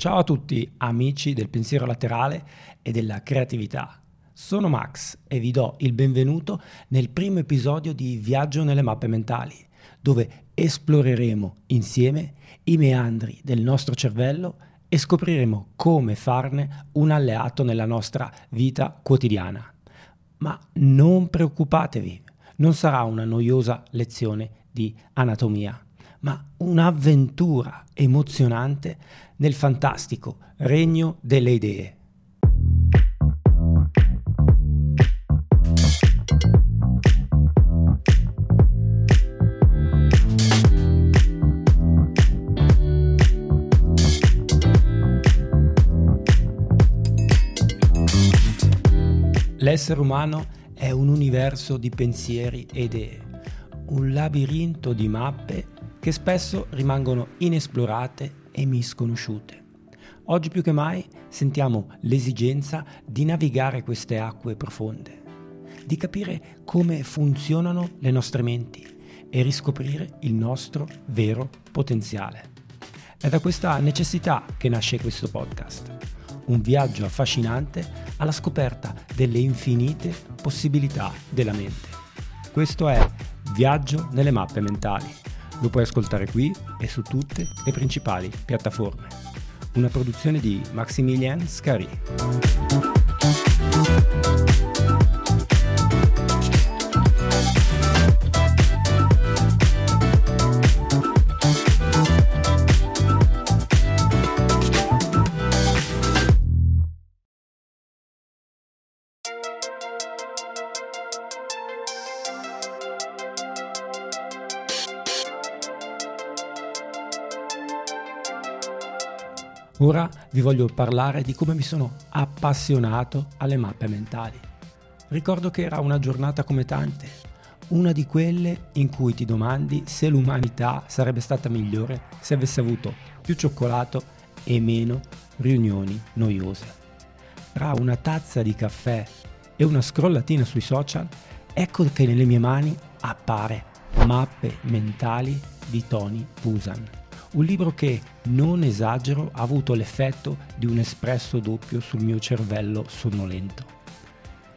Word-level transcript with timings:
Ciao 0.00 0.16
a 0.16 0.24
tutti 0.24 0.66
amici 0.78 1.34
del 1.34 1.50
pensiero 1.50 1.84
laterale 1.84 2.42
e 2.80 2.90
della 2.90 3.22
creatività. 3.22 4.00
Sono 4.32 4.70
Max 4.70 5.18
e 5.28 5.38
vi 5.38 5.50
do 5.50 5.74
il 5.80 5.92
benvenuto 5.92 6.58
nel 6.88 7.10
primo 7.10 7.40
episodio 7.40 7.92
di 7.92 8.16
Viaggio 8.16 8.64
nelle 8.64 8.80
mappe 8.80 9.08
mentali, 9.08 9.54
dove 10.00 10.46
esploreremo 10.54 11.56
insieme 11.66 12.32
i 12.64 12.78
meandri 12.78 13.40
del 13.44 13.60
nostro 13.60 13.94
cervello 13.94 14.56
e 14.88 14.96
scopriremo 14.96 15.72
come 15.76 16.14
farne 16.14 16.86
un 16.92 17.10
alleato 17.10 17.62
nella 17.62 17.84
nostra 17.84 18.32
vita 18.48 18.98
quotidiana. 19.02 19.70
Ma 20.38 20.58
non 20.76 21.28
preoccupatevi, 21.28 22.22
non 22.56 22.72
sarà 22.72 23.02
una 23.02 23.26
noiosa 23.26 23.82
lezione 23.90 24.64
di 24.70 24.96
anatomia 25.12 25.78
ma 26.20 26.42
un'avventura 26.58 27.84
emozionante 27.94 28.96
nel 29.36 29.54
fantastico 29.54 30.38
regno 30.56 31.16
delle 31.20 31.50
idee. 31.50 31.94
L'essere 49.62 50.00
umano 50.00 50.46
è 50.72 50.90
un 50.90 51.08
universo 51.08 51.76
di 51.76 51.90
pensieri 51.90 52.66
e 52.72 52.84
idee, 52.84 53.40
un 53.88 54.12
labirinto 54.12 54.94
di 54.94 55.06
mappe 55.06 55.66
che 56.00 56.12
spesso 56.12 56.66
rimangono 56.70 57.28
inesplorate 57.38 58.48
e 58.50 58.64
misconosciute. 58.64 59.64
Oggi 60.24 60.48
più 60.48 60.62
che 60.62 60.72
mai 60.72 61.06
sentiamo 61.28 61.88
l'esigenza 62.00 62.84
di 63.04 63.24
navigare 63.24 63.82
queste 63.82 64.18
acque 64.18 64.56
profonde, 64.56 65.22
di 65.84 65.96
capire 65.96 66.58
come 66.64 67.02
funzionano 67.02 67.90
le 67.98 68.10
nostre 68.10 68.42
menti 68.42 68.86
e 69.28 69.42
riscoprire 69.42 70.18
il 70.20 70.32
nostro 70.32 70.88
vero 71.06 71.50
potenziale. 71.70 72.52
È 73.20 73.28
da 73.28 73.38
questa 73.38 73.78
necessità 73.78 74.44
che 74.56 74.68
nasce 74.68 74.98
questo 74.98 75.28
podcast, 75.28 75.96
un 76.46 76.60
viaggio 76.60 77.04
affascinante 77.04 77.86
alla 78.16 78.32
scoperta 78.32 78.94
delle 79.14 79.38
infinite 79.38 80.14
possibilità 80.40 81.12
della 81.28 81.52
mente. 81.52 81.88
Questo 82.52 82.88
è 82.88 83.06
Viaggio 83.52 84.08
nelle 84.12 84.30
mappe 84.30 84.60
mentali 84.60 85.29
lo 85.60 85.68
puoi 85.68 85.84
ascoltare 85.84 86.26
qui 86.26 86.52
e 86.78 86.88
su 86.88 87.02
tutte 87.02 87.46
le 87.64 87.72
principali 87.72 88.30
piattaforme. 88.44 89.06
Una 89.74 89.88
produzione 89.88 90.40
di 90.40 90.60
Maximilian 90.72 91.46
Scari. 91.46 91.88
Ora 119.82 120.08
vi 120.32 120.42
voglio 120.42 120.66
parlare 120.66 121.22
di 121.22 121.34
come 121.34 121.54
mi 121.54 121.62
sono 121.62 121.94
appassionato 122.10 123.28
alle 123.38 123.56
mappe 123.56 123.88
mentali. 123.88 124.38
Ricordo 125.08 125.50
che 125.50 125.62
era 125.62 125.80
una 125.80 125.98
giornata 125.98 126.44
come 126.44 126.66
tante, 126.66 127.08
una 127.68 127.90
di 127.92 128.04
quelle 128.04 128.68
in 128.74 128.90
cui 128.90 129.14
ti 129.14 129.24
domandi 129.24 129.84
se 129.86 130.08
l'umanità 130.08 130.82
sarebbe 130.86 131.20
stata 131.20 131.48
migliore 131.48 132.02
se 132.20 132.34
avesse 132.34 132.60
avuto 132.60 132.92
più 133.22 133.34
cioccolato 133.34 134.02
e 134.44 134.60
meno 134.60 135.00
riunioni 135.36 135.98
noiose. 136.14 136.66
Tra 137.54 137.72
una 137.72 137.96
tazza 137.96 138.42
di 138.42 138.54
caffè 138.54 139.02
e 139.56 139.64
una 139.64 139.80
scrollatina 139.80 140.44
sui 140.44 140.60
social, 140.60 141.08
ecco 141.54 141.88
che 141.90 142.06
nelle 142.06 142.26
mie 142.26 142.38
mani 142.38 142.76
appare 143.00 143.64
Mappe 144.04 144.58
mentali 144.62 145.40
di 145.68 145.84
Tony 145.86 146.24
Pusan 146.38 146.99
un 147.32 147.44
libro 147.44 147.72
che, 147.74 148.00
non 148.24 148.62
esagero, 148.64 149.30
ha 149.32 149.42
avuto 149.42 149.74
l'effetto 149.74 150.36
di 150.56 150.66
un 150.66 150.78
espresso 150.78 151.38
doppio 151.38 151.80
sul 151.80 152.02
mio 152.02 152.18
cervello 152.18 152.84
sonnolento. 152.88 153.64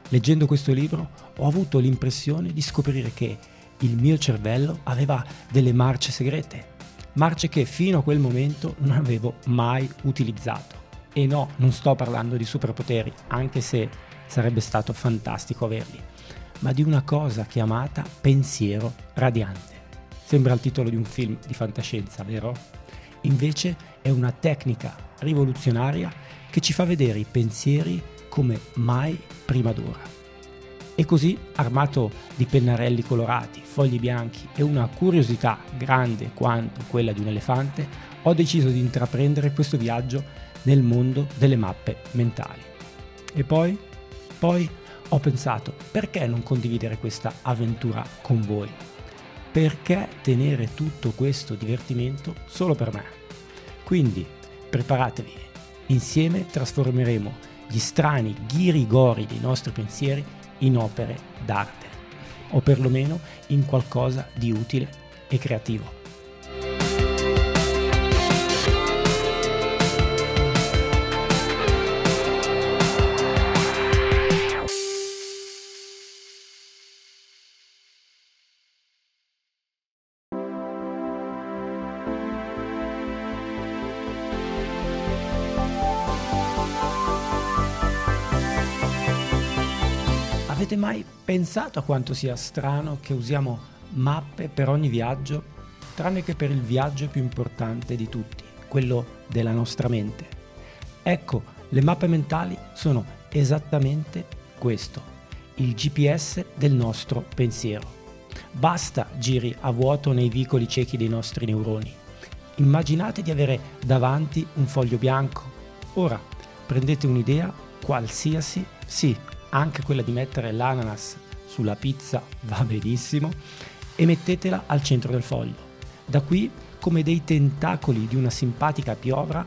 Leggendo 0.09 0.47
questo 0.47 0.73
libro 0.73 1.09
ho 1.37 1.47
avuto 1.47 1.79
l'impressione 1.79 2.51
di 2.51 2.61
scoprire 2.61 3.11
che 3.13 3.37
il 3.79 3.97
mio 3.97 4.17
cervello 4.17 4.79
aveva 4.83 5.23
delle 5.51 5.73
marce 5.73 6.11
segrete, 6.11 6.71
marce 7.13 7.49
che 7.49 7.65
fino 7.65 7.99
a 7.99 8.03
quel 8.03 8.19
momento 8.19 8.75
non 8.79 8.97
avevo 8.97 9.35
mai 9.45 9.87
utilizzato. 10.03 10.81
E 11.13 11.27
no, 11.27 11.49
non 11.57 11.71
sto 11.71 11.93
parlando 11.93 12.37
di 12.37 12.45
superpoteri, 12.45 13.11
anche 13.27 13.61
se 13.61 13.87
sarebbe 14.25 14.61
stato 14.61 14.93
fantastico 14.93 15.65
averli, 15.65 15.99
ma 16.59 16.71
di 16.71 16.81
una 16.81 17.03
cosa 17.03 17.45
chiamata 17.45 18.03
pensiero 18.19 18.93
radiante. 19.13 19.72
Sembra 20.25 20.53
il 20.53 20.59
titolo 20.59 20.89
di 20.89 20.95
un 20.95 21.05
film 21.05 21.37
di 21.45 21.53
fantascienza, 21.53 22.23
vero? 22.23 22.55
Invece 23.21 23.75
è 24.01 24.09
una 24.09 24.31
tecnica 24.31 24.95
rivoluzionaria 25.19 26.11
che 26.49 26.59
ci 26.59 26.73
fa 26.73 26.85
vedere 26.85 27.19
i 27.19 27.25
pensieri 27.29 28.01
come 28.29 28.59
mai 28.75 29.19
prima 29.45 29.71
d'ora. 29.71 30.01
E 30.95 31.05
così, 31.05 31.37
armato 31.55 32.11
di 32.35 32.45
pennarelli 32.45 33.03
colorati, 33.03 33.61
fogli 33.63 33.99
bianchi 33.99 34.47
e 34.55 34.61
una 34.61 34.87
curiosità 34.87 35.59
grande 35.75 36.31
quanto 36.33 36.81
quella 36.87 37.11
di 37.11 37.21
un 37.21 37.27
elefante, 37.27 37.87
ho 38.23 38.33
deciso 38.33 38.69
di 38.69 38.79
intraprendere 38.79 39.51
questo 39.53 39.77
viaggio 39.77 40.23
nel 40.63 40.83
mondo 40.83 41.27
delle 41.37 41.55
mappe 41.55 41.97
mentali. 42.11 42.61
E 43.33 43.43
poi? 43.43 43.77
Poi 44.37 44.69
ho 45.09 45.19
pensato, 45.19 45.73
perché 45.91 46.25
non 46.27 46.43
condividere 46.43 46.97
questa 46.97 47.33
avventura 47.41 48.05
con 48.21 48.41
voi? 48.41 48.92
Perché 49.53 50.09
tenere 50.23 50.73
tutto 50.73 51.11
questo 51.11 51.53
divertimento 51.53 52.33
solo 52.47 52.73
per 52.73 52.91
me? 52.91 53.03
Quindi 53.83 54.25
preparatevi, 54.67 55.31
insieme 55.87 56.47
trasformeremo 56.47 57.31
gli 57.69 57.77
strani 57.77 58.35
ghirigori 58.47 59.27
dei 59.27 59.39
nostri 59.39 59.71
pensieri 59.71 60.25
in 60.59 60.75
opere 60.75 61.17
d'arte, 61.45 61.85
o 62.49 62.61
perlomeno 62.61 63.19
in 63.47 63.63
qualcosa 63.67 64.27
di 64.33 64.51
utile 64.51 64.89
e 65.27 65.37
creativo. 65.37 66.01
Avete 90.63 90.79
mai 90.79 91.03
pensato 91.25 91.77
a 91.77 91.81
quanto 91.81 92.13
sia 92.13 92.37
strano 92.37 92.97
che 93.01 93.11
usiamo 93.11 93.59
mappe 93.95 94.47
per 94.47 94.69
ogni 94.69 94.87
viaggio, 94.87 95.43
tranne 95.93 96.23
che 96.23 96.35
per 96.35 96.51
il 96.51 96.61
viaggio 96.61 97.09
più 97.09 97.21
importante 97.21 97.97
di 97.97 98.07
tutti, 98.07 98.45
quello 98.69 99.23
della 99.27 99.51
nostra 99.51 99.89
mente? 99.89 100.25
Ecco, 101.03 101.43
le 101.67 101.81
mappe 101.81 102.07
mentali 102.07 102.57
sono 102.75 103.03
esattamente 103.27 104.25
questo, 104.57 105.01
il 105.55 105.73
GPS 105.73 106.45
del 106.55 106.71
nostro 106.71 107.25
pensiero. 107.35 107.85
Basta 108.49 109.09
giri 109.17 109.53
a 109.59 109.69
vuoto 109.69 110.13
nei 110.13 110.29
vicoli 110.29 110.65
ciechi 110.69 110.95
dei 110.95 111.09
nostri 111.09 111.45
neuroni. 111.45 111.93
Immaginate 112.55 113.21
di 113.21 113.31
avere 113.31 113.59
davanti 113.85 114.47
un 114.53 114.65
foglio 114.65 114.95
bianco. 114.97 115.43
Ora 115.95 116.17
prendete 116.65 117.05
un'idea, 117.05 117.51
qualsiasi, 117.83 118.65
sì, 118.85 119.13
anche 119.53 119.83
quella 119.83 120.01
di 120.01 120.11
mettere 120.11 120.51
l'ananas 120.51 121.15
sulla 121.45 121.75
pizza 121.75 122.21
va 122.41 122.63
benissimo, 122.63 123.31
e 123.95 124.05
mettetela 124.05 124.63
al 124.65 124.81
centro 124.81 125.11
del 125.11 125.21
foglio. 125.21 125.71
Da 126.05 126.21
qui, 126.21 126.49
come 126.79 127.03
dei 127.03 127.23
tentacoli 127.23 128.07
di 128.07 128.15
una 128.15 128.31
simpatica 128.31 128.95
piovra, 128.95 129.45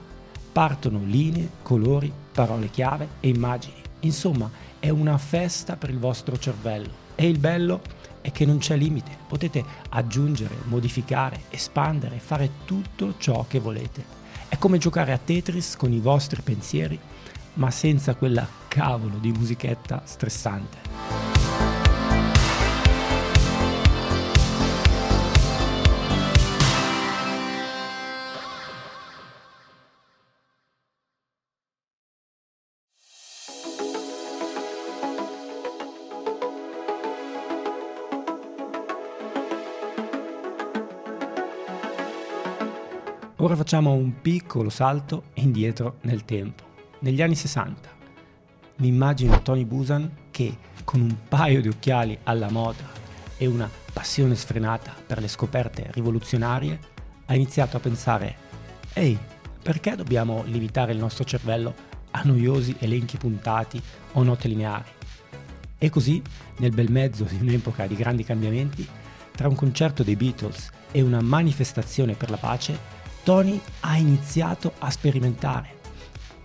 partono 0.53 1.01
linee, 1.05 1.51
colori, 1.63 2.13
parole 2.33 2.71
chiave 2.71 3.09
e 3.21 3.29
immagini. 3.29 3.83
Insomma, 4.01 4.49
è 4.79 4.89
una 4.89 5.19
festa 5.19 5.77
per 5.77 5.91
il 5.91 5.99
vostro 5.99 6.39
cervello. 6.39 7.05
E 7.17 7.29
il 7.29 7.39
bello 7.39 7.81
è 8.21 8.31
che 8.31 8.47
non 8.47 8.59
c'è 8.59 8.77
limite, 8.77 9.11
potete 9.27 9.65
aggiungere, 9.91 10.55
modificare, 10.65 11.43
espandere, 11.51 12.19
fare 12.19 12.51
tutto 12.65 13.15
ciò 13.19 13.45
che 13.49 13.59
volete. 13.59 14.05
È 14.49 14.57
come 14.59 14.79
giocare 14.79 15.13
a 15.13 15.19
Tetris 15.19 15.77
con 15.77 15.93
i 15.93 15.99
vostri 15.99 16.41
pensieri, 16.43 16.99
ma 17.57 17.71
senza 17.71 18.15
quella 18.15 18.47
cavolo 18.69 19.19
di 19.19 19.33
musichetta 19.33 20.03
stressante. 20.05 20.87
Ora 43.39 43.55
facciamo 43.55 43.93
un 43.93 44.23
piccolo 44.23 44.71
salto 44.71 45.25
indietro 45.35 45.99
nel 46.01 46.25
tempo. 46.25 46.76
Negli 46.99 47.21
anni 47.21 47.35
60 47.35 47.95
mi 48.77 48.89
immagino 48.89 49.43
Tony 49.43 49.65
Busan 49.65 50.11
che 50.31 50.57
con 50.85 51.01
un 51.01 51.15
paio 51.29 51.61
di 51.61 51.69
occhiali 51.69 52.19
alla 52.23 52.51
moda 52.51 52.85
e 53.37 53.47
una 53.47 53.71
passione 53.93 54.35
sfrenata 54.35 54.95
per 55.07 55.21
le 55.21 55.29
scoperte 55.29 55.91
rivoluzionarie 55.93 56.79
ha 57.27 57.35
iniziato 57.35 57.77
a 57.77 57.81
pensare 57.81 58.37
ehi, 58.95 59.19
perché 59.63 59.95
dobbiamo 59.95 60.43
limitare 60.45 60.93
il 60.93 60.99
nostro 60.99 61.25
cervello 61.25 61.75
a 62.13 62.23
noiosi 62.25 62.75
elenchi 62.79 63.19
puntati 63.19 63.81
o 64.13 64.23
note 64.23 64.49
lineari? 64.49 64.89
E 65.77 65.91
così, 65.91 66.23
nel 66.59 66.73
bel 66.73 66.91
mezzo 66.91 67.25
di 67.25 67.37
un'epoca 67.39 67.87
di 67.87 67.95
grandi 67.95 68.25
cambiamenti, 68.25 68.89
tra 69.33 69.49
un 69.49 69.55
concerto 69.55 70.03
dei 70.03 70.17
Beatles 70.17 70.71
e 70.91 71.03
una 71.03 71.21
manifestazione 71.21 72.15
per 72.15 72.31
la 72.31 72.39
pace, 72.39 72.79
Tony 73.23 73.61
ha 73.81 73.97
iniziato 73.99 74.73
a 74.79 74.91
sperimentare. 74.91 75.76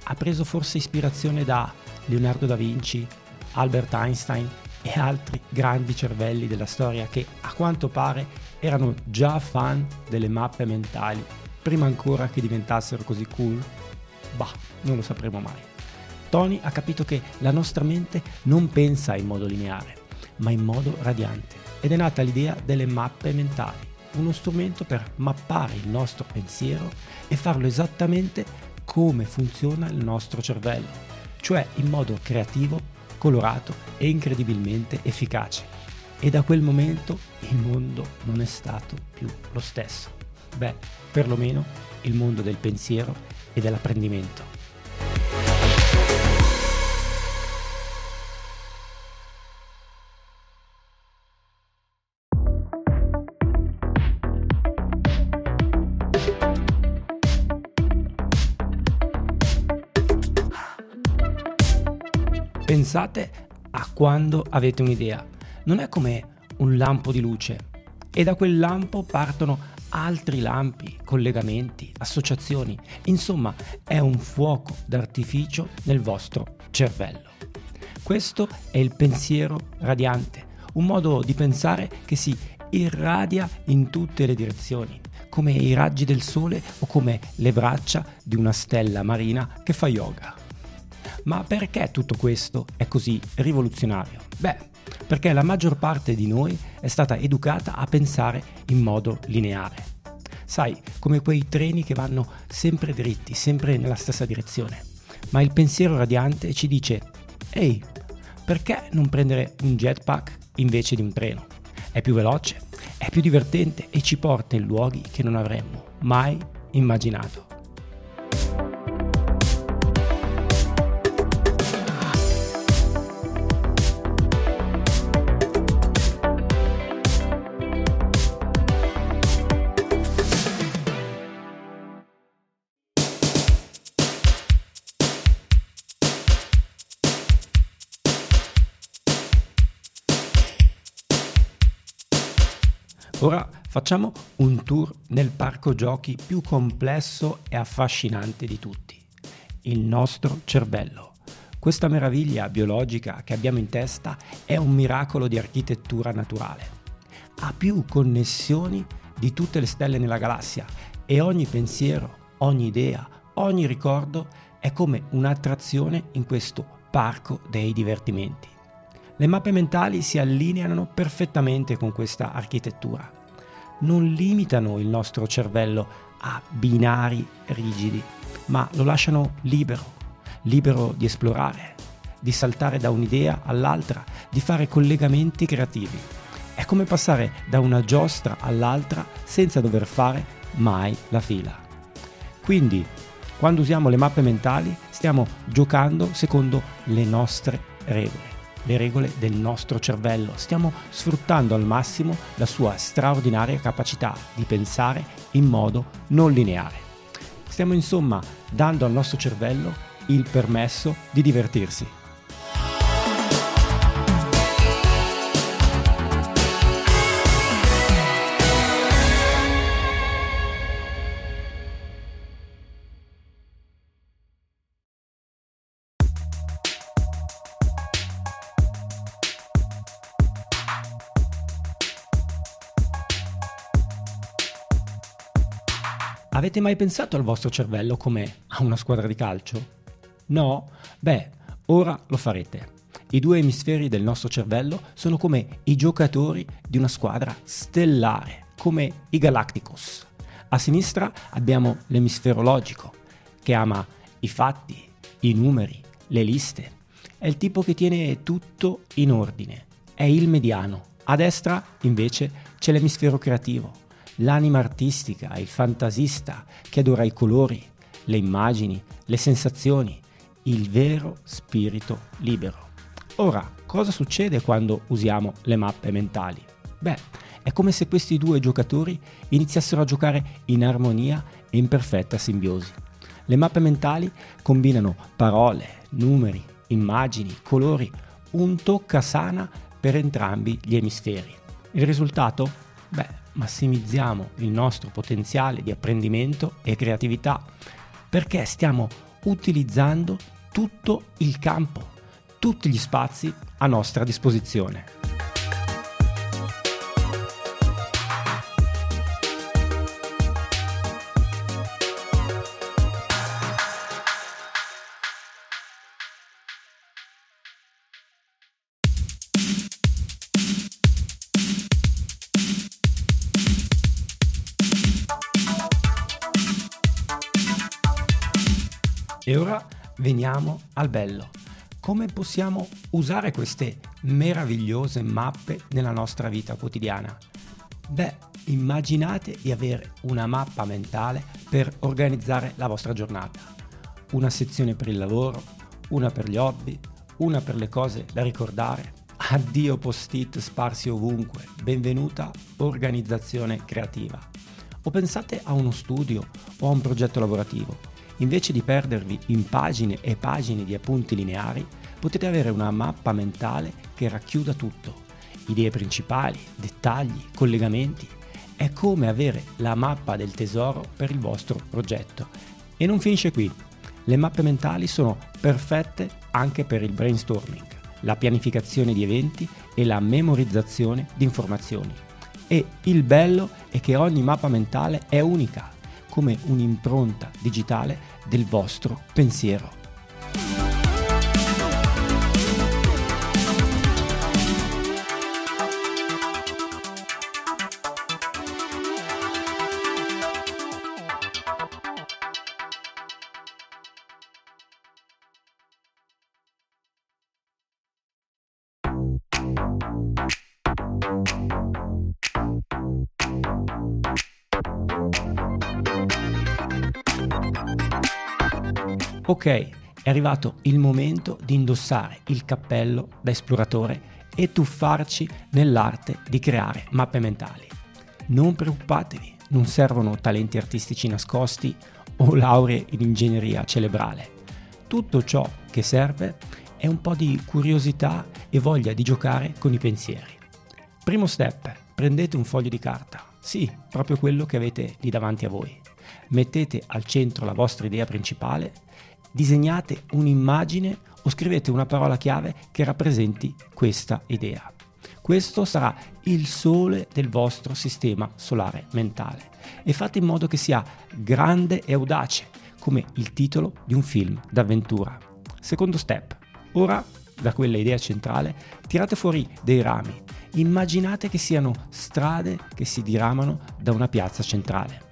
Ha 0.04 0.16
preso 0.16 0.44
forse 0.44 0.78
ispirazione 0.78 1.44
da 1.44 1.72
Leonardo 2.06 2.46
da 2.46 2.56
Vinci, 2.56 3.06
Albert 3.54 3.94
Einstein 3.94 4.50
e 4.82 5.00
altri 5.00 5.40
grandi 5.50 5.96
cervelli 5.96 6.48
della 6.48 6.66
storia 6.66 7.08
che 7.08 7.26
a 7.42 7.54
quanto 7.54 7.88
pare 7.88 8.26
erano 8.60 8.96
già 9.04 9.40
fan 9.40 9.86
delle 10.10 10.28
mappe 10.28 10.66
mentali 10.66 11.24
prima 11.62 11.86
ancora 11.86 12.28
che 12.28 12.42
diventassero 12.42 13.04
così 13.04 13.26
cool? 13.28 13.64
Bah, 14.36 14.52
non 14.82 14.96
lo 14.96 15.02
sapremo 15.02 15.40
mai. 15.40 15.70
Tony 16.30 16.60
ha 16.64 16.72
capito 16.72 17.04
che 17.04 17.22
la 17.40 17.52
nostra 17.52 17.84
mente 17.84 18.22
non 18.44 18.70
pensa 18.70 19.16
in 19.16 19.28
modo 19.28 19.46
lineare, 19.46 19.98
ma 20.38 20.50
in 20.50 20.64
modo 20.64 20.98
radiante 21.02 21.58
ed 21.82 21.92
è 21.92 21.96
nata 21.96 22.22
l'idea 22.22 22.56
delle 22.64 22.86
mappe 22.86 23.34
mentali 23.34 23.90
uno 24.14 24.32
strumento 24.32 24.84
per 24.84 25.14
mappare 25.18 25.74
il 25.76 25.88
nostro 25.88 26.26
pensiero 26.32 26.90
e 27.28 27.36
farlo 27.36 27.68
esattamente 27.68 28.46
come 28.86 29.26
funziona 29.26 29.88
il 29.90 30.04
nostro 30.04 30.42
cervello, 30.42 30.88
cioè 31.40 31.66
in 31.76 31.90
modo 31.90 32.18
creativo, 32.22 32.80
colorato 33.18 33.74
e 33.98 34.10
incredibilmente 34.10 35.00
efficace. 35.04 35.66
E 36.20 36.30
da 36.30 36.42
quel 36.44 36.62
momento 36.62 37.18
il 37.50 37.58
mondo 37.58 38.06
non 38.24 38.42
è 38.42 38.46
stato 38.46 38.96
più 39.14 39.28
lo 39.52 39.60
stesso. 39.60 40.10
Beh, 40.56 40.76
perlomeno 41.12 41.64
il 42.02 42.14
mondo 42.14 42.42
del 42.42 42.58
pensiero 42.58 43.16
e 43.54 43.62
dell'apprendimento. 43.62 44.61
Pensate 62.92 63.32
a 63.70 63.88
quando 63.94 64.46
avete 64.50 64.82
un'idea. 64.82 65.26
Non 65.64 65.80
è 65.80 65.88
come 65.88 66.40
un 66.58 66.76
lampo 66.76 67.14
di 67.14 67.22
luce 67.22 67.70
e 68.14 68.26
da 68.26 68.36
quel 68.36 68.60
lampo 68.60 69.04
partono 69.04 69.58
altri 69.92 70.42
lampi, 70.42 71.00
collegamenti, 71.02 71.94
associazioni. 72.00 72.78
Insomma, 73.06 73.56
è 73.86 74.00
un 74.00 74.18
fuoco 74.20 74.76
d'artificio 74.86 75.70
nel 75.84 76.02
vostro 76.02 76.58
cervello. 76.72 77.30
Questo 78.04 78.50
è 78.72 78.80
il 78.80 78.94
pensiero 78.94 79.58
radiante, 79.78 80.48
un 80.74 80.86
modo 80.86 81.22
di 81.22 81.34
pensare 81.34 81.90
che 82.04 82.18
si 82.18 82.38
irradia 82.72 83.50
in 83.68 83.90
tutte 83.90 84.26
le 84.26 84.36
direzioni, 84.36 85.00
come 85.30 85.54
i 85.54 85.74
raggi 85.74 86.04
del 86.04 86.22
sole 86.22 86.62
o 86.80 86.88
come 86.88 87.22
le 87.36 87.54
braccia 87.54 88.06
di 88.22 88.36
una 88.36 88.52
stella 88.52 89.02
marina 89.02 89.62
che 89.64 89.72
fa 89.72 89.88
yoga. 89.88 90.41
Ma 91.26 91.44
perché 91.44 91.90
tutto 91.92 92.16
questo 92.18 92.66
è 92.76 92.88
così 92.88 93.20
rivoluzionario? 93.36 94.20
Beh, 94.38 94.58
perché 95.06 95.34
la 95.34 95.44
maggior 95.44 95.78
parte 95.78 96.16
di 96.16 96.28
noi 96.28 96.58
è 96.80 96.88
stata 96.88 97.18
educata 97.18 97.76
a 97.76 97.86
pensare 97.86 98.44
in 98.68 98.82
modo 98.82 99.20
lineare. 99.28 100.00
Sai, 100.46 100.76
come 101.00 101.22
quei 101.22 101.48
treni 101.48 101.84
che 101.84 101.94
vanno 101.94 102.28
sempre 102.48 102.94
dritti, 102.94 103.34
sempre 103.34 103.78
nella 103.78 103.96
stessa 103.96 104.26
direzione. 104.26 104.84
Ma 105.30 105.42
il 105.42 105.54
pensiero 105.54 105.96
radiante 105.96 106.54
ci 106.54 106.68
dice, 106.68 107.02
ehi, 107.52 107.82
perché 108.44 108.90
non 108.92 109.08
prendere 109.08 109.56
un 109.64 109.78
jetpack 109.78 110.38
invece 110.56 110.96
di 110.96 111.02
un 111.02 111.14
treno? 111.14 111.46
È 111.92 112.02
più 112.02 112.14
veloce, 112.14 112.60
è 112.98 113.10
più 113.10 113.22
divertente 113.22 113.88
e 113.90 114.02
ci 114.02 114.18
porta 114.18 114.56
in 114.56 114.64
luoghi 114.64 115.02
che 115.02 115.24
non 115.24 115.36
avremmo 115.36 115.86
mai 116.00 116.38
immaginato. 116.72 117.51
Ora 143.24 143.48
facciamo 143.70 144.12
un 144.38 144.64
tour 144.64 144.92
nel 145.10 145.30
parco 145.30 145.76
giochi 145.76 146.18
più 146.26 146.42
complesso 146.42 147.42
e 147.50 147.56
affascinante 147.56 148.48
di 148.48 148.58
tutti, 148.58 149.00
il 149.62 149.82
nostro 149.82 150.40
cervello. 150.44 151.14
Questa 151.60 151.88
meraviglia 151.88 152.50
biologica 152.50 153.22
che 153.24 153.36
abbiamo 153.36 153.60
in 153.60 153.70
testa 153.70 154.18
è 154.44 154.58
un 154.58 154.74
miracolo 154.74 155.28
di 155.28 155.38
architettura 155.38 156.12
naturale. 156.12 156.80
Ha 157.42 157.54
più 157.56 157.86
connessioni 157.86 158.84
di 159.20 159.34
tutte 159.34 159.60
le 159.60 159.68
stelle 159.68 160.00
nella 160.00 160.18
galassia 160.18 160.66
e 161.06 161.22
ogni 161.22 161.46
pensiero, 161.46 162.30
ogni 162.40 162.66
idea, 162.66 163.08
ogni 163.36 163.68
ricordo 163.68 164.30
è 164.60 164.74
come 164.74 165.04
un'attrazione 165.12 166.06
in 166.14 166.26
questo 166.26 166.66
parco 166.90 167.42
dei 167.52 167.72
divertimenti. 167.72 168.48
Le 169.22 169.28
mappe 169.28 169.52
mentali 169.52 170.02
si 170.02 170.18
allineano 170.18 170.88
perfettamente 170.92 171.78
con 171.78 171.92
questa 171.92 172.32
architettura. 172.34 173.08
Non 173.82 174.04
limitano 174.04 174.80
il 174.80 174.88
nostro 174.88 175.28
cervello 175.28 175.88
a 176.22 176.42
binari 176.50 177.24
rigidi, 177.46 178.02
ma 178.46 178.68
lo 178.74 178.84
lasciano 178.84 179.34
libero, 179.42 179.84
libero 180.46 180.96
di 180.98 181.06
esplorare, 181.06 181.76
di 182.20 182.32
saltare 182.32 182.80
da 182.80 182.90
un'idea 182.90 183.42
all'altra, 183.44 184.04
di 184.28 184.40
fare 184.40 184.68
collegamenti 184.68 185.46
creativi. 185.46 186.00
È 186.56 186.66
come 186.66 186.86
passare 186.86 187.32
da 187.48 187.60
una 187.60 187.82
giostra 187.82 188.38
all'altra 188.40 189.06
senza 189.24 189.62
dover 189.62 189.86
fare 189.86 190.26
mai 190.54 190.98
la 191.10 191.20
fila. 191.20 191.56
Quindi, 192.44 192.84
quando 193.38 193.62
usiamo 193.62 193.88
le 193.88 193.98
mappe 193.98 194.22
mentali, 194.22 194.76
stiamo 194.90 195.28
giocando 195.46 196.12
secondo 196.12 196.60
le 196.86 197.04
nostre 197.06 197.62
regole 197.86 198.31
le 198.64 198.78
regole 198.78 199.12
del 199.18 199.34
nostro 199.34 199.80
cervello, 199.80 200.32
stiamo 200.36 200.72
sfruttando 200.90 201.56
al 201.56 201.66
massimo 201.66 202.16
la 202.36 202.46
sua 202.46 202.78
straordinaria 202.78 203.60
capacità 203.60 204.16
di 204.36 204.44
pensare 204.44 205.04
in 205.32 205.46
modo 205.46 205.86
non 206.08 206.32
lineare. 206.32 206.76
Stiamo 207.48 207.74
insomma 207.74 208.22
dando 208.50 208.86
al 208.86 208.92
nostro 208.92 209.18
cervello 209.18 209.74
il 210.08 210.28
permesso 210.30 210.96
di 211.12 211.22
divertirsi. 211.22 212.00
Avete 236.34 236.62
mai 236.62 236.78
pensato 236.78 237.18
al 237.18 237.24
vostro 237.24 237.50
cervello 237.50 237.98
come 237.98 238.36
a 238.48 238.64
una 238.64 238.78
squadra 238.78 239.06
di 239.06 239.16
calcio? 239.16 239.80
No? 240.28 240.70
Beh, 240.98 241.30
ora 241.66 242.02
lo 242.08 242.16
farete. 242.16 242.70
I 243.10 243.20
due 243.20 243.40
emisferi 243.40 243.90
del 243.90 244.02
nostro 244.02 244.30
cervello 244.30 244.82
sono 244.94 245.18
come 245.18 245.60
i 245.66 245.76
giocatori 245.76 246.48
di 246.66 246.78
una 246.78 246.88
squadra 246.88 247.36
stellare, 247.44 248.46
come 248.58 249.08
i 249.10 249.18
Galacticos. 249.18 250.08
A 250.48 250.58
sinistra 250.58 251.12
abbiamo 251.32 251.80
l'emisfero 251.88 252.42
logico, 252.42 252.94
che 253.44 253.54
ama 253.54 253.86
i 254.20 254.28
fatti, 254.30 254.90
i 255.20 255.34
numeri, 255.34 255.82
le 256.08 256.24
liste. 256.24 256.72
È 257.18 257.28
il 257.28 257.36
tipo 257.36 257.62
che 257.62 257.74
tiene 257.74 258.24
tutto 258.24 258.84
in 258.96 259.12
ordine. 259.12 259.66
È 259.94 260.04
il 260.04 260.30
mediano. 260.30 260.84
A 261.04 261.18
destra, 261.18 261.62
invece, 261.82 262.32
c'è 262.58 262.72
l'emisfero 262.72 263.18
creativo, 263.18 263.81
l'anima 264.18 264.60
artistica, 264.60 265.36
il 265.38 265.48
fantasista 265.48 266.46
che 266.70 266.82
adora 266.82 267.04
i 267.04 267.14
colori, 267.14 267.64
le 268.06 268.18
immagini, 268.18 268.82
le 269.06 269.18
sensazioni, 269.18 270.00
il 270.44 270.70
vero 270.70 271.18
spirito 271.24 272.00
libero. 272.18 272.70
Ora, 273.18 273.50
cosa 273.66 273.92
succede 273.92 274.42
quando 274.42 274.82
usiamo 274.88 275.34
le 275.44 275.56
mappe 275.56 275.92
mentali? 275.92 276.44
Beh, 276.80 276.98
è 277.44 277.52
come 277.54 277.72
se 277.72 277.88
questi 277.88 278.18
due 278.18 278.40
giocatori 278.40 279.00
iniziassero 279.30 279.82
a 279.82 279.86
giocare 279.86 280.24
in 280.46 280.66
armonia 280.66 281.24
e 281.50 281.58
in 281.58 281.68
perfetta 281.68 282.18
simbiosi. 282.18 282.72
Le 283.26 283.36
mappe 283.36 283.60
mentali 283.60 284.12
combinano 284.42 284.96
parole, 285.16 285.84
numeri, 285.92 286.44
immagini, 286.68 287.36
colori, 287.44 287.92
un 288.32 288.56
tocca 288.62 289.02
sana 289.02 289.50
per 289.80 289.96
entrambi 289.96 290.60
gli 290.64 290.76
emisferi. 290.76 291.34
Il 291.72 291.86
risultato? 291.86 292.50
Beh, 292.90 293.21
massimizziamo 293.34 294.32
il 294.38 294.50
nostro 294.50 294.90
potenziale 294.90 295.62
di 295.62 295.72
apprendimento 295.72 296.56
e 296.64 296.76
creatività 296.76 297.44
perché 298.10 298.46
stiamo 298.46 298.88
utilizzando 299.24 300.18
tutto 300.52 301.06
il 301.18 301.40
campo 301.40 301.92
tutti 302.42 302.70
gli 302.70 302.78
spazi 302.80 303.32
a 303.60 303.68
nostra 303.68 304.04
disposizione. 304.04 305.31
Al 330.82 330.90
bello 330.90 331.30
come 331.80 332.06
possiamo 332.08 332.68
usare 332.92 333.32
queste 333.32 333.80
meravigliose 334.02 335.02
mappe 335.02 335.62
nella 335.70 335.92
nostra 335.92 336.30
vita 336.30 336.56
quotidiana? 336.56 337.18
Beh, 337.90 338.18
immaginate 338.46 339.36
di 339.42 339.52
avere 339.52 339.94
una 340.02 340.28
mappa 340.28 340.64
mentale 340.64 341.24
per 341.50 341.72
organizzare 341.80 342.54
la 342.56 342.68
vostra 342.68 342.94
giornata. 342.94 343.40
Una 344.12 344.30
sezione 344.30 344.76
per 344.76 344.90
il 344.90 344.98
lavoro, 345.00 345.42
una 345.90 346.12
per 346.12 346.30
gli 346.30 346.38
hobby, 346.38 346.80
una 347.18 347.42
per 347.42 347.56
le 347.56 347.68
cose 347.68 348.06
da 348.14 348.22
ricordare. 348.22 348.94
Addio 349.18 349.78
post-it 349.78 350.38
sparsi 350.38 350.88
ovunque, 350.88 351.48
benvenuta 351.64 352.32
organizzazione 352.58 353.66
creativa. 353.66 354.20
O 354.84 354.92
pensate 354.92 355.42
a 355.44 355.54
uno 355.54 355.72
studio 355.72 356.28
o 356.60 356.68
a 356.68 356.72
un 356.72 356.82
progetto 356.82 357.20
lavorativo 357.20 357.91
Invece 358.22 358.54
di 358.54 358.62
perdervi 358.62 359.20
in 359.28 359.48
pagine 359.48 359.98
e 360.00 360.16
pagine 360.16 360.64
di 360.64 360.76
appunti 360.76 361.16
lineari, 361.16 361.66
potete 362.00 362.28
avere 362.28 362.50
una 362.50 362.70
mappa 362.70 363.14
mentale 363.14 363.74
che 363.96 364.10
racchiuda 364.10 364.54
tutto. 364.54 365.10
Idee 365.48 365.72
principali, 365.72 366.40
dettagli, 366.56 367.26
collegamenti. 367.36 368.08
È 368.56 368.72
come 368.74 369.08
avere 369.08 369.44
la 369.58 369.74
mappa 369.74 370.16
del 370.16 370.32
tesoro 370.32 370.86
per 370.96 371.10
il 371.10 371.18
vostro 371.18 371.60
progetto. 371.68 372.28
E 372.78 372.86
non 372.86 373.00
finisce 373.00 373.32
qui. 373.32 373.52
Le 374.04 374.16
mappe 374.16 374.44
mentali 374.44 374.86
sono 374.86 375.18
perfette 375.40 376.10
anche 376.32 376.64
per 376.64 376.84
il 376.84 376.92
brainstorming, 376.92 377.66
la 378.02 378.16
pianificazione 378.16 378.94
di 378.94 379.04
eventi 379.04 379.48
e 379.74 379.84
la 379.84 380.00
memorizzazione 380.00 381.08
di 381.16 381.24
informazioni. 381.24 381.94
E 382.48 382.66
il 382.84 383.02
bello 383.02 383.50
è 383.70 383.80
che 383.80 383.96
ogni 383.96 384.22
mappa 384.22 384.48
mentale 384.48 385.02
è 385.10 385.20
unica 385.22 385.70
come 386.12 386.38
un'impronta 386.44 387.32
digitale 387.40 388.11
del 388.30 388.46
vostro 388.46 389.02
pensiero. 389.14 389.70
Ok, 419.42 419.70
è 420.04 420.10
arrivato 420.12 420.58
il 420.62 420.78
momento 420.78 421.40
di 421.44 421.56
indossare 421.56 422.20
il 422.28 422.46
cappello 422.46 423.08
da 423.22 423.32
esploratore 423.32 424.28
e 424.36 424.52
tuffarci 424.52 425.28
nell'arte 425.54 426.20
di 426.30 426.38
creare 426.38 426.86
mappe 426.92 427.20
mentali. 427.20 427.68
Non 428.28 428.54
preoccupatevi, 428.54 429.36
non 429.50 429.66
servono 429.66 430.16
talenti 430.16 430.58
artistici 430.58 431.08
nascosti 431.08 431.76
o 432.18 432.36
lauree 432.36 432.86
in 432.92 433.02
ingegneria 433.02 433.64
cerebrale. 433.64 434.30
Tutto 434.86 435.24
ciò 435.24 435.50
che 435.72 435.82
serve 435.82 436.38
è 436.78 436.86
un 436.86 437.02
po' 437.02 437.16
di 437.16 437.42
curiosità 437.44 438.28
e 438.48 438.60
voglia 438.60 438.94
di 438.94 439.02
giocare 439.02 439.56
con 439.58 439.74
i 439.74 439.80
pensieri. 439.80 440.38
Primo 441.04 441.26
step, 441.26 441.96
prendete 441.96 442.38
un 442.38 442.44
foglio 442.44 442.70
di 442.70 442.78
carta, 442.78 443.26
sì, 443.40 443.68
proprio 443.90 444.18
quello 444.18 444.46
che 444.46 444.58
avete 444.58 444.98
lì 445.00 445.10
davanti 445.10 445.46
a 445.46 445.50
voi. 445.50 445.76
Mettete 446.30 446.84
al 446.86 447.06
centro 447.06 447.44
la 447.44 447.54
vostra 447.54 447.88
idea 447.88 448.06
principale 448.06 448.90
disegnate 449.32 450.04
un'immagine 450.12 450.98
o 451.24 451.30
scrivete 451.30 451.72
una 451.72 451.86
parola 451.86 452.18
chiave 452.18 452.56
che 452.72 452.84
rappresenti 452.84 453.54
questa 453.74 454.22
idea. 454.28 454.72
Questo 455.22 455.66
sarà 455.66 455.96
il 456.24 456.48
sole 456.48 457.08
del 457.14 457.30
vostro 457.30 457.74
sistema 457.74 458.30
solare 458.36 458.88
mentale 458.94 459.50
e 459.84 459.94
fate 459.94 460.18
in 460.18 460.26
modo 460.26 460.48
che 460.48 460.58
sia 460.58 460.84
grande 461.14 461.82
e 461.86 461.94
audace, 461.94 462.48
come 462.80 463.06
il 463.16 463.34
titolo 463.34 463.74
di 463.86 463.94
un 463.94 464.02
film 464.02 464.40
d'avventura. 464.50 465.18
Secondo 465.60 465.98
step. 465.98 466.36
Ora, 466.74 467.04
da 467.40 467.54
quella 467.54 467.78
idea 467.78 467.98
centrale, 467.98 468.56
tirate 468.88 469.16
fuori 469.16 469.48
dei 469.64 469.82
rami. 469.82 470.24
Immaginate 470.56 471.30
che 471.30 471.38
siano 471.38 471.74
strade 471.90 472.58
che 472.74 472.86
si 472.86 473.04
diramano 473.04 473.60
da 473.80 473.92
una 473.92 474.08
piazza 474.08 474.42
centrale. 474.44 475.10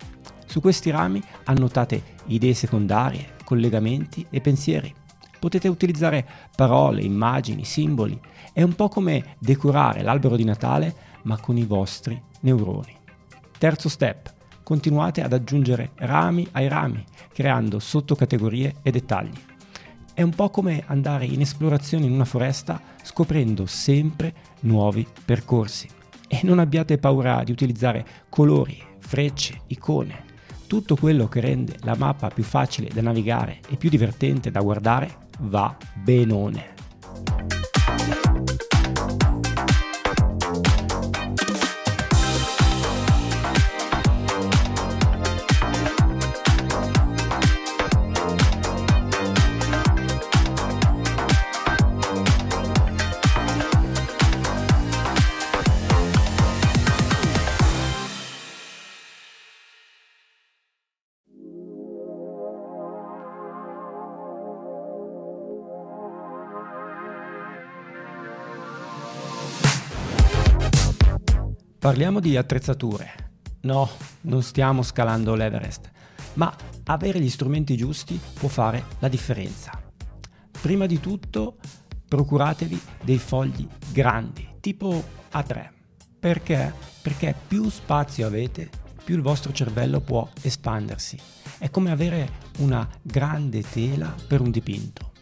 Su 0.50 0.62
questi 0.62 0.90
rami 0.90 1.22
annotate 1.44 2.02
idee 2.26 2.56
secondarie, 2.56 3.36
collegamenti 3.46 4.26
e 4.32 4.42
pensieri. 4.42 4.92
Potete 5.38 5.68
utilizzare 5.68 6.28
parole, 6.56 7.04
immagini, 7.04 7.64
simboli. 7.64 8.20
È 8.52 8.64
un 8.64 8.74
po' 8.74 8.90
come 8.90 9.36
decorare 9.38 10.02
l'albero 10.02 10.36
di 10.36 10.44
Natale, 10.44 10.96
ma 11.22 11.38
con 11.38 11.56
i 11.56 11.66
vostri 11.66 12.20
neuroni. 12.40 12.98
Terzo 13.60 13.90
step. 13.90 14.34
Continuate 14.64 15.22
ad 15.22 15.34
aggiungere 15.34 15.92
rami 15.98 16.48
ai 16.54 16.68
rami, 16.68 17.06
creando 17.32 17.78
sottocategorie 17.78 18.78
e 18.82 18.90
dettagli. 18.90 19.40
È 20.16 20.24
un 20.24 20.32
po' 20.32 20.50
come 20.50 20.84
andare 20.88 21.26
in 21.26 21.42
esplorazione 21.42 22.08
in 22.08 22.12
una 22.12 22.26
foresta 22.26 22.82
scoprendo 23.04 23.68
sempre 23.68 24.34
nuovi 24.62 25.06
percorsi. 25.24 25.88
E 26.28 26.40
non 26.42 26.58
abbiate 26.58 26.98
paura 26.98 27.44
di 27.44 27.52
utilizzare 27.52 28.04
colori, 28.30 28.82
frecce, 28.98 29.62
icone, 29.68 30.26
tutto 30.70 30.96
quello 30.96 31.28
che 31.28 31.40
rende 31.40 31.78
la 31.82 31.96
mappa 31.98 32.28
più 32.28 32.44
facile 32.44 32.92
da 32.94 33.02
navigare 33.02 33.60
e 33.70 33.76
più 33.76 33.90
divertente 33.90 34.52
da 34.52 34.62
guardare 34.62 35.30
va 35.40 35.76
benone. 35.96 37.59
Parliamo 71.80 72.20
di 72.20 72.36
attrezzature. 72.36 73.32
No, 73.62 73.90
non 74.24 74.44
stiamo 74.44 74.82
scalando 74.82 75.34
l'Everest, 75.34 75.90
ma 76.34 76.54
avere 76.84 77.22
gli 77.22 77.30
strumenti 77.30 77.78
giusti 77.78 78.20
può 78.34 78.50
fare 78.50 78.84
la 79.00 79.08
differenza. 79.08 79.82
Prima 80.60 80.86
di 80.88 81.00
tutto, 81.00 81.56
procuratevi 82.06 82.82
dei 83.02 83.18
fogli 83.18 83.66
grandi, 83.94 84.46
tipo 84.60 85.02
A3. 85.32 85.70
Perché? 86.20 86.74
Perché 87.02 87.34
più 87.48 87.70
spazio 87.70 88.28
avete, 88.28 88.70
più 89.02 89.16
il 89.16 89.22
vostro 89.22 89.54
cervello 89.54 90.02
può 90.02 90.28
espandersi. 90.42 91.18
È 91.60 91.70
come 91.70 91.92
avere 91.92 92.30
una 92.58 92.86
grande 93.02 93.62
tela 93.62 94.14
per 94.28 94.42
un 94.42 94.52
dipinto. 94.52 95.14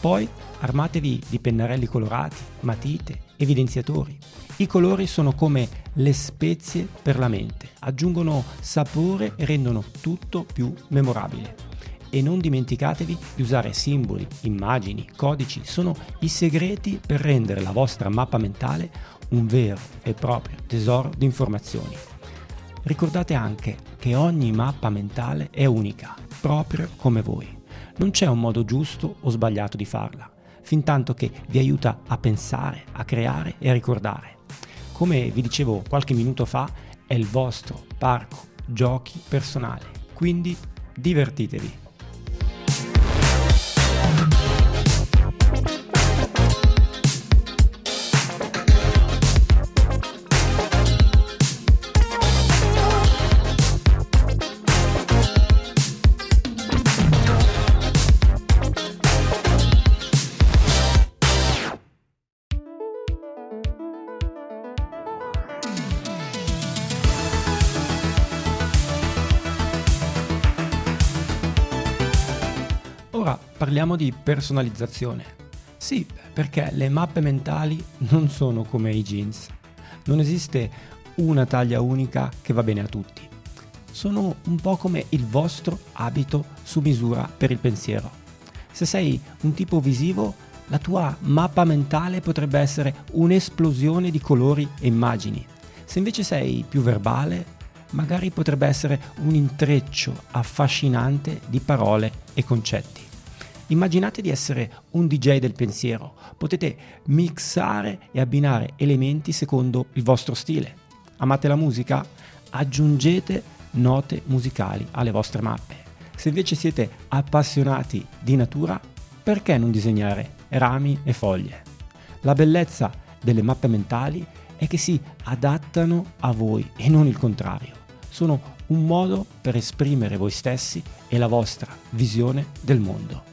Poi 0.00 0.28
armatevi 0.58 1.22
di 1.28 1.38
pennarelli 1.38 1.86
colorati, 1.86 2.36
matite, 2.62 3.28
evidenziatori. 3.40 4.16
I 4.56 4.66
colori 4.66 5.06
sono 5.06 5.32
come 5.32 5.68
le 5.94 6.12
spezie 6.12 6.86
per 7.02 7.18
la 7.18 7.28
mente, 7.28 7.70
aggiungono 7.80 8.44
sapore 8.60 9.32
e 9.36 9.46
rendono 9.46 9.82
tutto 10.00 10.44
più 10.44 10.72
memorabile. 10.88 11.68
E 12.10 12.20
non 12.20 12.38
dimenticatevi 12.38 13.16
di 13.36 13.42
usare 13.42 13.72
simboli, 13.72 14.26
immagini, 14.42 15.08
codici, 15.16 15.62
sono 15.64 15.96
i 16.20 16.28
segreti 16.28 17.00
per 17.04 17.20
rendere 17.20 17.62
la 17.62 17.72
vostra 17.72 18.10
mappa 18.10 18.36
mentale 18.36 18.90
un 19.30 19.46
vero 19.46 19.80
e 20.02 20.12
proprio 20.12 20.56
tesoro 20.66 21.10
di 21.16 21.24
informazioni. 21.24 21.96
Ricordate 22.82 23.34
anche 23.34 23.76
che 23.98 24.14
ogni 24.14 24.52
mappa 24.52 24.90
mentale 24.90 25.48
è 25.50 25.64
unica, 25.66 26.16
proprio 26.40 26.88
come 26.96 27.22
voi. 27.22 27.58
Non 27.96 28.10
c'è 28.10 28.26
un 28.26 28.40
modo 28.40 28.64
giusto 28.64 29.16
o 29.20 29.30
sbagliato 29.30 29.76
di 29.76 29.84
farla, 29.84 30.30
fin 30.70 30.84
tanto 30.84 31.14
che 31.14 31.32
vi 31.48 31.58
aiuta 31.58 32.02
a 32.06 32.16
pensare, 32.16 32.84
a 32.92 33.04
creare 33.04 33.56
e 33.58 33.70
a 33.70 33.72
ricordare. 33.72 34.36
Come 34.92 35.28
vi 35.30 35.42
dicevo 35.42 35.82
qualche 35.88 36.14
minuto 36.14 36.44
fa, 36.44 36.70
è 37.08 37.14
il 37.14 37.26
vostro 37.26 37.86
parco 37.98 38.36
giochi 38.66 39.20
personale, 39.28 39.86
quindi 40.14 40.56
divertitevi. 40.94 41.79
Parliamo 73.70 73.94
di 73.94 74.12
personalizzazione. 74.12 75.24
Sì, 75.76 76.04
perché 76.32 76.70
le 76.72 76.88
mappe 76.88 77.20
mentali 77.20 77.80
non 77.98 78.28
sono 78.28 78.64
come 78.64 78.90
i 78.90 79.04
jeans. 79.04 79.46
Non 80.06 80.18
esiste 80.18 80.68
una 81.14 81.46
taglia 81.46 81.80
unica 81.80 82.32
che 82.42 82.52
va 82.52 82.64
bene 82.64 82.80
a 82.80 82.88
tutti. 82.88 83.22
Sono 83.88 84.34
un 84.46 84.56
po' 84.56 84.76
come 84.76 85.06
il 85.10 85.24
vostro 85.24 85.78
abito 85.92 86.46
su 86.64 86.80
misura 86.80 87.30
per 87.36 87.52
il 87.52 87.58
pensiero. 87.58 88.10
Se 88.72 88.86
sei 88.86 89.20
un 89.42 89.54
tipo 89.54 89.78
visivo, 89.78 90.34
la 90.66 90.78
tua 90.78 91.16
mappa 91.20 91.62
mentale 91.62 92.20
potrebbe 92.20 92.58
essere 92.58 93.04
un'esplosione 93.12 94.10
di 94.10 94.18
colori 94.18 94.68
e 94.80 94.88
immagini. 94.88 95.46
Se 95.84 95.98
invece 95.98 96.24
sei 96.24 96.64
più 96.68 96.80
verbale, 96.80 97.58
magari 97.90 98.30
potrebbe 98.30 98.66
essere 98.66 99.00
un 99.18 99.36
intreccio 99.36 100.12
affascinante 100.32 101.42
di 101.46 101.60
parole 101.60 102.10
e 102.34 102.42
concetti. 102.42 103.09
Immaginate 103.70 104.20
di 104.20 104.30
essere 104.30 104.82
un 104.90 105.06
DJ 105.06 105.38
del 105.38 105.52
pensiero, 105.52 106.14
potete 106.36 106.76
mixare 107.06 108.08
e 108.10 108.20
abbinare 108.20 108.72
elementi 108.74 109.30
secondo 109.30 109.86
il 109.92 110.02
vostro 110.02 110.34
stile. 110.34 110.74
Amate 111.18 111.46
la 111.46 111.54
musica? 111.54 112.04
Aggiungete 112.50 113.42
note 113.72 114.22
musicali 114.26 114.84
alle 114.90 115.12
vostre 115.12 115.40
mappe. 115.40 115.76
Se 116.16 116.30
invece 116.30 116.56
siete 116.56 116.90
appassionati 117.08 118.04
di 118.18 118.34
natura, 118.34 118.80
perché 119.22 119.56
non 119.56 119.70
disegnare 119.70 120.34
rami 120.48 120.98
e 121.04 121.12
foglie? 121.12 121.62
La 122.22 122.32
bellezza 122.32 122.90
delle 123.22 123.42
mappe 123.42 123.68
mentali 123.68 124.26
è 124.56 124.66
che 124.66 124.78
si 124.78 125.00
adattano 125.24 126.14
a 126.20 126.32
voi 126.32 126.68
e 126.76 126.88
non 126.88 127.06
il 127.06 127.16
contrario. 127.16 127.74
Sono 128.08 128.58
un 128.66 128.84
modo 128.84 129.24
per 129.40 129.54
esprimere 129.54 130.16
voi 130.16 130.30
stessi 130.32 130.82
e 131.06 131.18
la 131.18 131.28
vostra 131.28 131.72
visione 131.90 132.46
del 132.60 132.80
mondo. 132.80 133.29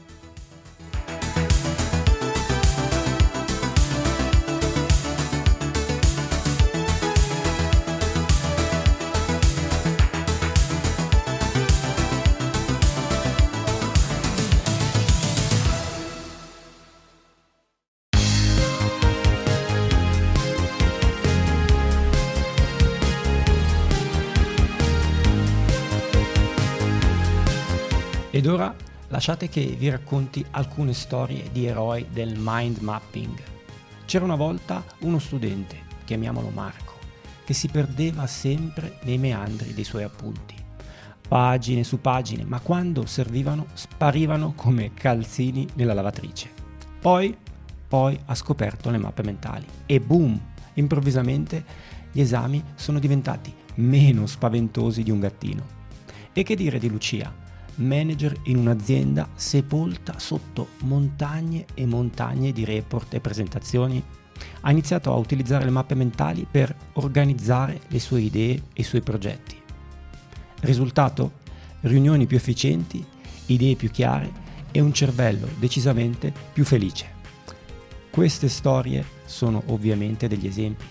Lasciate 29.28 29.50
che 29.50 29.76
vi 29.78 29.90
racconti 29.90 30.42
alcune 30.52 30.94
storie 30.94 31.50
di 31.52 31.66
eroi 31.66 32.06
del 32.10 32.32
mind 32.38 32.78
mapping. 32.78 33.38
C'era 34.06 34.24
una 34.24 34.36
volta 34.36 34.82
uno 35.00 35.18
studente, 35.18 35.82
chiamiamolo 36.06 36.48
Marco, 36.48 36.94
che 37.44 37.52
si 37.52 37.68
perdeva 37.68 38.26
sempre 38.26 38.98
nei 39.02 39.18
meandri 39.18 39.74
dei 39.74 39.84
suoi 39.84 40.04
appunti. 40.04 40.54
Pagine 41.28 41.84
su 41.84 42.00
pagine, 42.00 42.44
ma 42.44 42.60
quando 42.60 43.04
servivano 43.04 43.66
sparivano 43.74 44.54
come 44.56 44.94
calzini 44.94 45.68
nella 45.74 45.92
lavatrice. 45.92 46.48
Poi, 46.98 47.36
poi 47.86 48.18
ha 48.24 48.34
scoperto 48.34 48.88
le 48.88 48.96
mappe 48.96 49.22
mentali 49.24 49.66
e 49.84 50.00
boom, 50.00 50.40
improvvisamente 50.72 51.62
gli 52.10 52.22
esami 52.22 52.64
sono 52.76 52.98
diventati 52.98 53.52
meno 53.74 54.24
spaventosi 54.24 55.02
di 55.02 55.10
un 55.10 55.20
gattino. 55.20 55.66
E 56.32 56.42
che 56.42 56.56
dire 56.56 56.78
di 56.78 56.88
Lucia? 56.88 57.37
Manager 57.78 58.34
in 58.44 58.56
un'azienda 58.56 59.28
sepolta 59.34 60.18
sotto 60.18 60.68
montagne 60.82 61.66
e 61.74 61.86
montagne 61.86 62.52
di 62.52 62.64
report 62.64 63.14
e 63.14 63.20
presentazioni, 63.20 64.02
ha 64.60 64.70
iniziato 64.70 65.12
a 65.12 65.16
utilizzare 65.16 65.64
le 65.64 65.70
mappe 65.70 65.94
mentali 65.94 66.46
per 66.48 66.74
organizzare 66.94 67.80
le 67.88 67.98
sue 67.98 68.20
idee 68.20 68.54
e 68.72 68.80
i 68.80 68.84
suoi 68.84 69.00
progetti. 69.00 69.60
Risultato? 70.60 71.46
Riunioni 71.80 72.26
più 72.26 72.36
efficienti, 72.36 73.04
idee 73.46 73.76
più 73.76 73.90
chiare 73.90 74.46
e 74.72 74.80
un 74.80 74.92
cervello 74.92 75.48
decisamente 75.58 76.32
più 76.52 76.64
felice. 76.64 77.16
Queste 78.10 78.48
storie 78.48 79.04
sono 79.24 79.62
ovviamente 79.66 80.26
degli 80.26 80.46
esempi. 80.46 80.84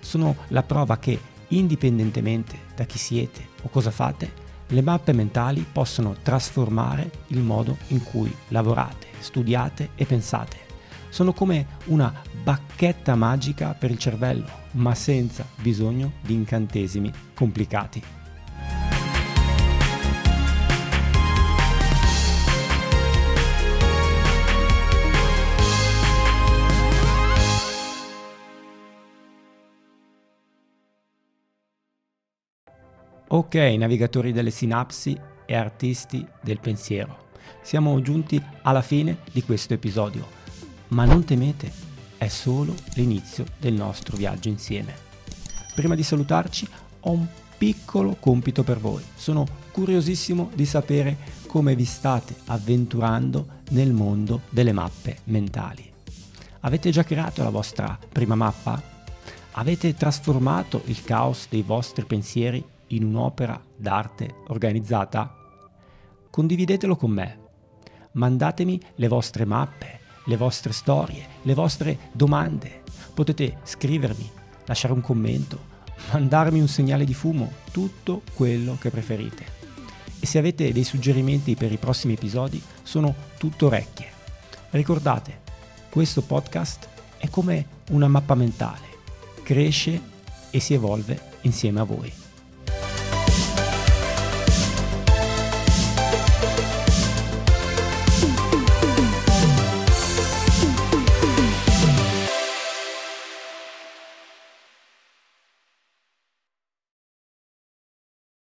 Sono 0.00 0.36
la 0.48 0.62
prova 0.62 0.98
che, 0.98 1.18
indipendentemente 1.48 2.58
da 2.74 2.84
chi 2.84 2.98
siete 2.98 3.46
o 3.62 3.68
cosa 3.68 3.90
fate, 3.90 4.42
le 4.74 4.82
mappe 4.82 5.12
mentali 5.12 5.64
possono 5.70 6.16
trasformare 6.20 7.08
il 7.28 7.38
modo 7.38 7.76
in 7.88 8.02
cui 8.02 8.34
lavorate, 8.48 9.06
studiate 9.20 9.90
e 9.94 10.04
pensate. 10.04 10.56
Sono 11.10 11.32
come 11.32 11.66
una 11.86 12.12
bacchetta 12.42 13.14
magica 13.14 13.72
per 13.74 13.92
il 13.92 13.98
cervello, 13.98 14.46
ma 14.72 14.92
senza 14.96 15.46
bisogno 15.60 16.14
di 16.22 16.34
incantesimi 16.34 17.12
complicati. 17.34 18.02
Ok, 33.34 33.56
navigatori 33.56 34.30
delle 34.30 34.52
sinapsi 34.52 35.18
e 35.44 35.56
artisti 35.56 36.24
del 36.40 36.60
pensiero. 36.60 37.30
Siamo 37.62 38.00
giunti 38.00 38.40
alla 38.62 38.80
fine 38.80 39.18
di 39.32 39.42
questo 39.42 39.74
episodio, 39.74 40.24
ma 40.90 41.04
non 41.04 41.24
temete, 41.24 41.72
è 42.16 42.28
solo 42.28 42.76
l'inizio 42.94 43.44
del 43.58 43.72
nostro 43.72 44.16
viaggio 44.16 44.46
insieme. 44.46 44.94
Prima 45.74 45.96
di 45.96 46.04
salutarci 46.04 46.68
ho 47.00 47.10
un 47.10 47.26
piccolo 47.58 48.16
compito 48.20 48.62
per 48.62 48.78
voi. 48.78 49.02
Sono 49.16 49.44
curiosissimo 49.72 50.50
di 50.54 50.64
sapere 50.64 51.16
come 51.48 51.74
vi 51.74 51.84
state 51.84 52.36
avventurando 52.46 53.62
nel 53.70 53.92
mondo 53.92 54.42
delle 54.48 54.72
mappe 54.72 55.18
mentali. 55.24 55.92
Avete 56.60 56.90
già 56.90 57.02
creato 57.02 57.42
la 57.42 57.50
vostra 57.50 57.98
prima 58.12 58.36
mappa? 58.36 58.80
Avete 59.56 59.92
trasformato 59.96 60.82
il 60.84 61.02
caos 61.02 61.48
dei 61.50 61.62
vostri 61.62 62.04
pensieri 62.04 62.64
in 62.96 63.04
un'opera 63.04 63.60
d'arte 63.76 64.42
organizzata? 64.48 65.36
Condividetelo 66.30 66.96
con 66.96 67.10
me. 67.10 67.38
Mandatemi 68.12 68.80
le 68.96 69.08
vostre 69.08 69.44
mappe, 69.44 70.00
le 70.26 70.36
vostre 70.36 70.72
storie, 70.72 71.26
le 71.42 71.54
vostre 71.54 71.98
domande. 72.12 72.82
Potete 73.12 73.58
scrivermi, 73.62 74.30
lasciare 74.66 74.92
un 74.92 75.00
commento, 75.00 75.72
mandarmi 76.12 76.60
un 76.60 76.68
segnale 76.68 77.04
di 77.04 77.14
fumo, 77.14 77.50
tutto 77.70 78.22
quello 78.34 78.76
che 78.80 78.90
preferite. 78.90 79.62
E 80.20 80.26
se 80.26 80.38
avete 80.38 80.72
dei 80.72 80.84
suggerimenti 80.84 81.54
per 81.54 81.70
i 81.70 81.76
prossimi 81.76 82.14
episodi, 82.14 82.62
sono 82.82 83.14
tutto 83.38 83.66
orecchie. 83.66 84.08
Ricordate, 84.70 85.40
questo 85.90 86.22
podcast 86.22 86.88
è 87.18 87.28
come 87.28 87.66
una 87.90 88.08
mappa 88.08 88.34
mentale, 88.34 88.86
cresce 89.42 90.00
e 90.50 90.60
si 90.60 90.74
evolve 90.74 91.32
insieme 91.42 91.80
a 91.80 91.84
voi. 91.84 92.23